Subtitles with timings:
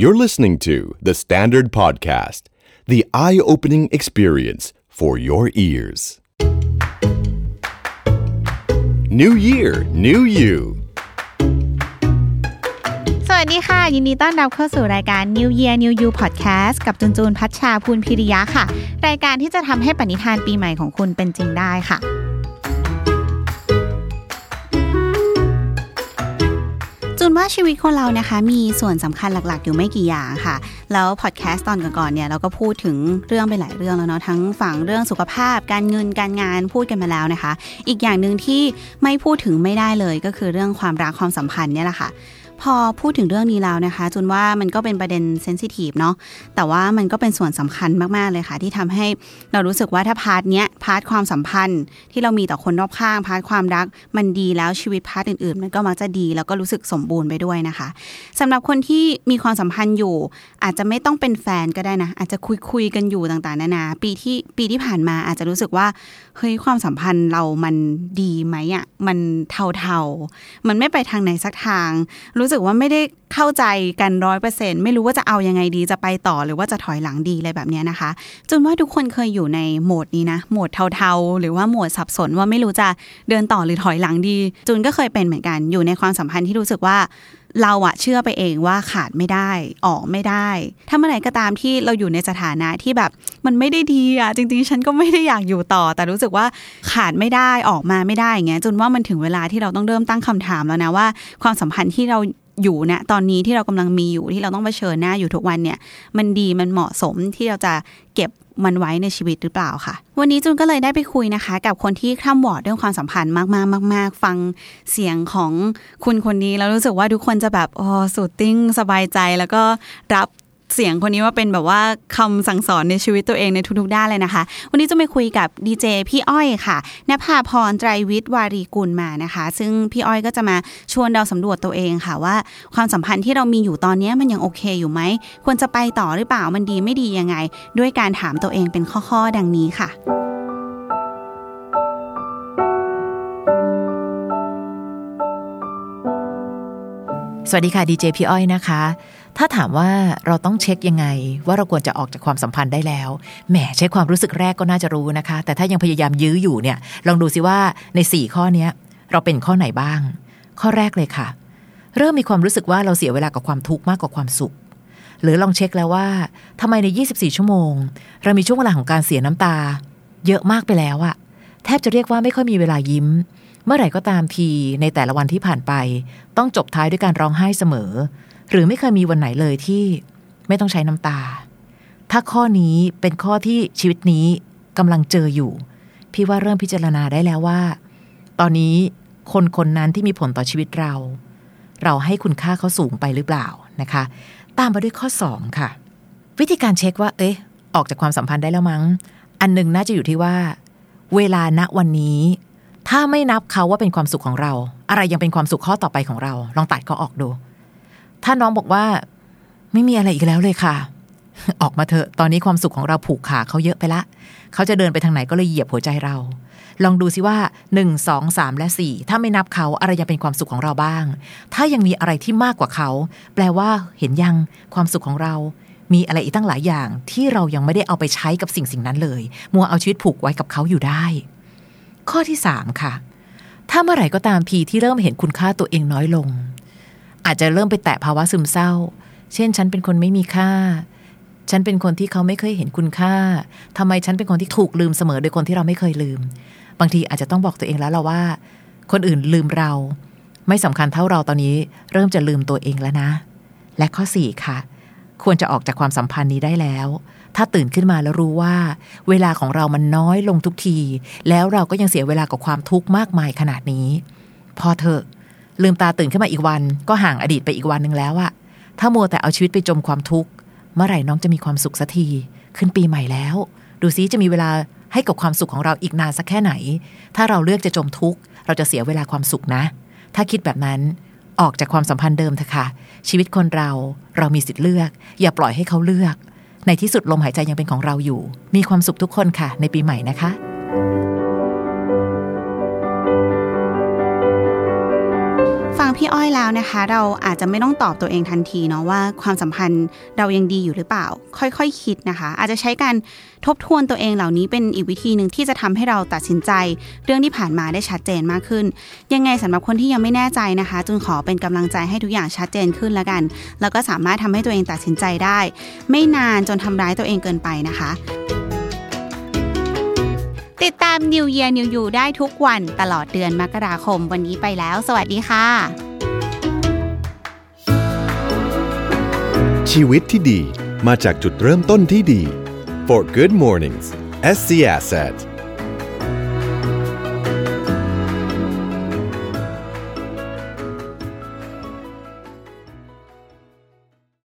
[0.00, 2.44] You're listening to The Standard Podcast,
[2.86, 6.22] the eye opening experience for your ears.
[9.10, 10.56] New Year, New You.
[13.28, 18.64] สวัสดีค่ะ ยินดีต้อนรับเข้าสู่รายการ New Year New You Podcast กับจุนจูนพัชชาพูนพิริยะค่ะ
[19.06, 21.98] รายการที่จะทำให้ปณิธานปีใหม่ของคุณเป็นจริงได้ค่ะ
[27.30, 30.56] นว่าชีวิตคนเรานะคะ มีส่วนสำคัญหลักๆ อยู่ไม่กี่อย่างค่ะ
[30.92, 32.96] แล้วพอดแคสต์ตอนก่อนๆเนี่ยเราก็พูดถึง
[33.28, 37.52] เรื่องไปหลายเรื่องแล้วเนาะทั้งฝั่งเรื่องสุขภาพ การเงินการงานพูดกันมาแล้วนะคะ
[37.88, 38.62] อีกอย่างหนึ่งที่
[39.02, 42.08] ไม่พูดถึงไม่ได้เลยก็คือเรื่องความรักความสัมพันธ์เนี่ยแหละค่ะ
[42.62, 46.14] พอพูดถึงเรื่องนี้แล้วนะคะจุนว่ามันก็เป็นประเด็น sensitive เนาะ
[46.56, 49.06] แต่ว่ามันก็เป็นส่วนสำคัญมาก ๆ เลยค่ะ ที่ทำให้
[49.52, 53.86] เรารู้สึกว่าถ้า part เนี้ย part ความสัมพันธ์ ที่เรามีต่อคนรอบข้าง part ความรัก
[54.16, 57.88] มันดีแล้วชีวิตพาร์ทอื่น ๆ มันก็มักจะดีแล้วก็รู้สึกสมบูรณ์ไปด้วยนะคะ
[58.40, 60.14] สำหรับคนที่มีความสัมพันธ์อยู่
[60.64, 65.86] อาจจะไม่ต้องเป็นแฟนก็ได้นะ อาจจะคุยคุยๆกันอยู่ต่างๆนานาปีที่ปีที่ผ่านมาอาจจะรู้สึกว่า
[66.36, 67.74] เฮ้ยความสัมพันธ์เรามัน
[68.20, 69.18] ดีไหมอะ่ะมัน
[69.50, 71.90] เทาๆมันไม่ไปทางไหนสักทาง
[72.38, 73.00] รู้สึกว่าไม่ได้
[73.34, 73.64] เข้าใจ
[74.00, 78.10] กันร้อยเปอร์เซ็นไม่รู้ว่าจะเอายังไงดีจะไปต่อหรือว่าจะถอยหลังดีอะไรแบบนี้นะคะ
[78.50, 82.88] จนว่าทุกคนเคยอยู่ในโหมดนี้นะโหมดเทาๆ หรือว่าโหมดสับสนว่าไม่รู้จะ
[83.28, 84.36] เดินต่อหรือถอยหลังดี
[84.68, 86.98] จุนก็เคยเป็นเหมือนกันอยู่ในความสัมพันธ์ที่รู้สึกว่า
[87.62, 89.50] เราอะเชื่อไปเองว่าขาดไม่ได้
[89.86, 90.48] ออกไม่ได้
[90.88, 93.10] ถ้าเมื่อไหร่ก็ตามที่เราอยู่ในสถานะที่แบบ
[93.46, 96.46] มันไม่ได้ดีอะจริง ๆ ฉันก็ไม่ได้อยากอยู่ต่อ แต่รู้สึกว่า
[96.92, 101.06] ขาดไม่ได้ออกมาไม่ได้อย่างเงี้ยจนว่ามันถึงเวลาที่เราต้องเริ่มตั้งคำถามแล้วนะว่า
[101.42, 102.18] ความสัมพันธ์ที่เรา
[102.62, 105.78] อยู่นะตอนนี้ที่เรากำลังมีอยู่ที่เราต้องเผชิญหน้าอยู่ทุกวันเนี่ย
[106.16, 107.72] มันดีมันเหมาะสมที่เราจะ
[108.14, 108.30] เก็บ
[108.64, 114.36] มันไว้ในชีวิตหรือเปล่าค่ะ วันนี้จูนก็เลยได้ไปคุยนะคะ กับคนที่คร่ำวอดเรื่องความสัมพันธ์มากๆมาก ๆ ฟัง
[114.92, 115.52] เสียงของ
[116.04, 119.62] คุณคนนี้แล้วรู้สึกว่าทุกคนจะแบบอ๋อสุดติ้งสบายใจ แล้วก็
[120.14, 120.28] รับ
[120.74, 121.80] เสียงคนนี้ว่าเป็นแบบว่า
[122.16, 130.56] คำสั่งสอนในชีวิตตัวเองในทุกๆด้านเลยนะคะ วันนี้จะไปคุยกับดีเจพี่อ้อยค่ะนภาพรไตรวิทย์วารีกุลมานะคะ ซึ่งพี่อ้อยก็จะมา
[130.92, 132.36] ชวนเราสำรวจตัวเองค่ะว่า
[132.74, 135.00] ความสัมพันธ์ที่เรามีอยู่ตอนนี้มันยังโอเคอยู่ไหม
[135.44, 137.36] ควรจะไปต่อหรือเปล่ามันดีไม่ดียังไง
[137.78, 139.90] ด้วยการถามตัวเองเป็นข้อๆดังนี้ค่ะ
[147.52, 148.82] สวัสดีค่ะดีเจพี่อ้อยนะคะ
[149.36, 149.90] ถ้าถามว่า
[150.26, 151.06] เราต้องเช็คยังไง
[151.46, 153.08] ว่าเราควรจะออกจากความสัมพันธ์ได้แล้ว
[153.50, 157.58] แหมใช้ความรู้สึกแรกก็น่าจะรู้นะคะ แต่ถ้ายังพยายามยื้ออยู่เนี่ย ลองดูสิว่า
[157.94, 158.70] ใน 4 ข้อเนี้ย
[159.10, 160.00] เราเป็นข้อไหนบ้าง
[160.60, 161.26] ข้อแรกเลยค่ะ
[161.98, 164.52] เริ่มมีความรู้สึกว่าเราเสียเวลากับความทุกข์มากกว่าความสุข
[165.22, 166.06] หรือลองเช็คแล้วว่า
[166.60, 167.72] ทำไมใน 24 ชั่วโมง
[168.24, 169.56] เรามีช่วงเวลาของการเสียน้ำตา
[170.26, 171.14] เยอะมากไปแล้วอะ
[171.64, 173.06] แทบจะเรียกว่าไม่ค่อยมีเวลายิ้ม
[173.64, 174.48] เมื่อไหร่ก็ตามที
[174.80, 175.72] ในแต่ละวันที่ผ่านไป
[176.36, 177.90] ต้องจบท้ายด้วยการร้องไห้เสมอ
[178.50, 179.84] หรือไม่เคยมีวันไหนเลยที่
[180.48, 181.18] ไม่ต้องใช้น้ำตา
[182.10, 184.26] ถ้าข้อนี้เป็นข้อที่ชีวิตนี้
[184.78, 185.52] กำลังเจออยู่
[186.12, 187.60] พี่ว่าเริ่มพิจารณาได้แล้วว่า
[188.40, 188.74] ตอนนี้
[189.32, 190.92] คนคนนั้นที่มีผลต่อชีวิตเรา
[191.82, 193.46] เราให้คุณค่าเขาสูงไปหรือเปล่า
[193.80, 194.02] นะคะ
[194.58, 195.68] ตามมาด้วยข้อ 2 ค่ะ
[196.40, 197.36] วิธีการเช็คว่า เอ๊ะ
[197.74, 198.82] ออกจากความสัมพันธ์ได้แล้วมั้ง
[199.40, 200.36] อันหนึงน่าจะอยู่ที่ว่า
[201.16, 202.20] เวลาณวันนี้
[202.88, 204.52] ถ้าไม่นับเขาว่าเป็นความสุขของเรา
[204.90, 207.28] อะไรยังเป็นความสุขข้อต่อไปของเรา ลองตัดก็ออกดู
[208.24, 208.84] ถ้าน้องบอกว่า
[209.72, 210.76] ไม่มีอะไรอีกแล้วเลยค่ะ
[211.62, 214.00] ออกมาเถอะตอนนี้ความสุขของเราผูกขาเขาเยอะไปละ
[214.54, 216.16] เขาจะเดินไปทางไหนก็เลยเหยียบหัวใจเรา
[216.84, 217.38] ลองดูสิว่า
[217.74, 221.04] 1 2 3 และ 4 ถ้าไม่นับเขาอะไรยังเป็นความสุขของเราบ้าง
[221.54, 222.90] ถ้ายังมีอะไรที่มากกว่าเขา
[223.34, 224.36] แปลว่าเห็นยัง
[224.74, 225.34] ความสุขของเรา
[225.94, 229.22] มีอะไรอีกตั้งหลายอย่างที่เรายังไม่ได้เอาไปใช้กับสิ่งสิ่งนั้นเลย
[229.54, 231.04] มัวเอาชีวิตผูกไว้กับเขาอยู่ได้
[232.10, 232.92] ข้อที่ 3 ค่ะ
[233.70, 236.28] ถ้าเมื่อไหร่ก็ตามทีที่เริ่มเห็นคุณค่าตัวเองน้อยลง
[237.26, 238.70] อาจจะเริ่มไปแตะภาวะซึมเศร้า
[239.34, 240.50] เช่นฉันเป็นคนไม่มีค่า
[241.50, 243.14] ฉันเป็นคนที่เขาไม่เคยเห็นคุณค่า
[243.78, 246.20] ทำไมฉันเป็นคนที่ถูกลืมเสมอโดยคนที่เราไม่เคยลืม
[246.80, 248.22] บางทีอาจจะต้องบอกตัวเองแล้วเราว่า
[248.92, 249.72] คนอื่นลืมเรา
[250.48, 251.54] ไม่สำคัญเท่าเราตอนนี้
[251.92, 253.10] เริ่มจะลืมตัวเองแล้วนะ
[253.78, 254.58] และข้อ4ค่ะ
[255.22, 256.88] ควรจะออกจากความสัมพันธ์นี้ได้แล้ว
[257.36, 258.56] ถ้าตื่นขึ้นมาแล้วรู้ว่า
[259.08, 260.78] เวลาของเรามันน้อยลงทุกที
[261.28, 263.86] แล้วเราก็ยังเสียเวลากับความทุกข์มากมายขนาดนี้
[264.58, 265.02] พอเถอะ
[265.62, 268.30] ลืมตาตื่นขึ้นมาอีกวัน ก็ห่างอดีตไปอีกวันหนึ่งแล้วอะ
[268.78, 270.30] ถ้ามัวแต่เอาชีวิตไปจมความทุกข์
[270.74, 272.06] เมื่อไหร่น้องจะมีความสุขสักที
[272.56, 273.34] ขึ้นปีใหม่แล้ว
[273.82, 274.50] ดูซิจะมีเวลา
[274.92, 276.52] ให้กับความสุขของเราอีกนานสักแค่ไหน
[277.16, 279.62] ถ้าเราเลือกจะจมทุกข์เราจะเสียเวลาความสุขนะ
[280.14, 280.80] ถ้าคิดแบบนั้น
[281.40, 282.66] ออกจากความสัมพันธ์เดิมเถอะค่ะ
[283.08, 283.70] ชีวิตคนเรา
[284.18, 284.90] เรามีสิทธิ์เลือก
[285.20, 286.16] อย่าปล่อยให้เขาเลือก
[286.66, 288.20] ในที่สุดลมหายใจยังเป็นของเราอยู่
[288.56, 290.49] มีความสุขทุกคนค่ะ ในปีใหม่นะคะ
[296.02, 299.84] พี่อ้อยแล้วนะคะ เราอาจจะไม่ต้องตอบตัวเองทันทีเนาะว่าความสัมพันธ์
[300.18, 301.06] เรายังดีอยู่หรือเปล่า
[301.38, 302.94] ค่อยๆคคิดนะคะ อาจจะใช้การ
[303.46, 306.52] ทบทวนตัวเองเหล่านี้เป็นอีกวิธีหนึ่งที่จะทำให้เราตัดสินใจ
[307.04, 308.64] เรื่องที่ผ่านมาได้ชัดเจนมากขึ้น
[309.14, 313.22] ยังไงสำหรับคนที่ยังไม่แน่ใจนะคะจึงขอเป็นกำลังใจให้ทุกอย่างชัดเจนขึ้นแล้วกัน
[313.60, 315.38] แล้วก็สามารถทำให้ตัวเองตัดสินใจได้
[315.90, 317.90] ไม่นานจนทำร้ายตัวเองเกินไปนะคะ
[320.62, 325.89] ติดตาม New Year New You ได้ทุกวันตลอดเดือนมกราคม วันนี้ไปแล้ว สวัสดีค่ะ
[329.76, 330.40] ชีวิตที่ดี
[330.86, 332.22] มาจากจุดเริ่มต้นที่ดี
[332.86, 333.86] For Good Mornings
[334.36, 335.14] SC Asset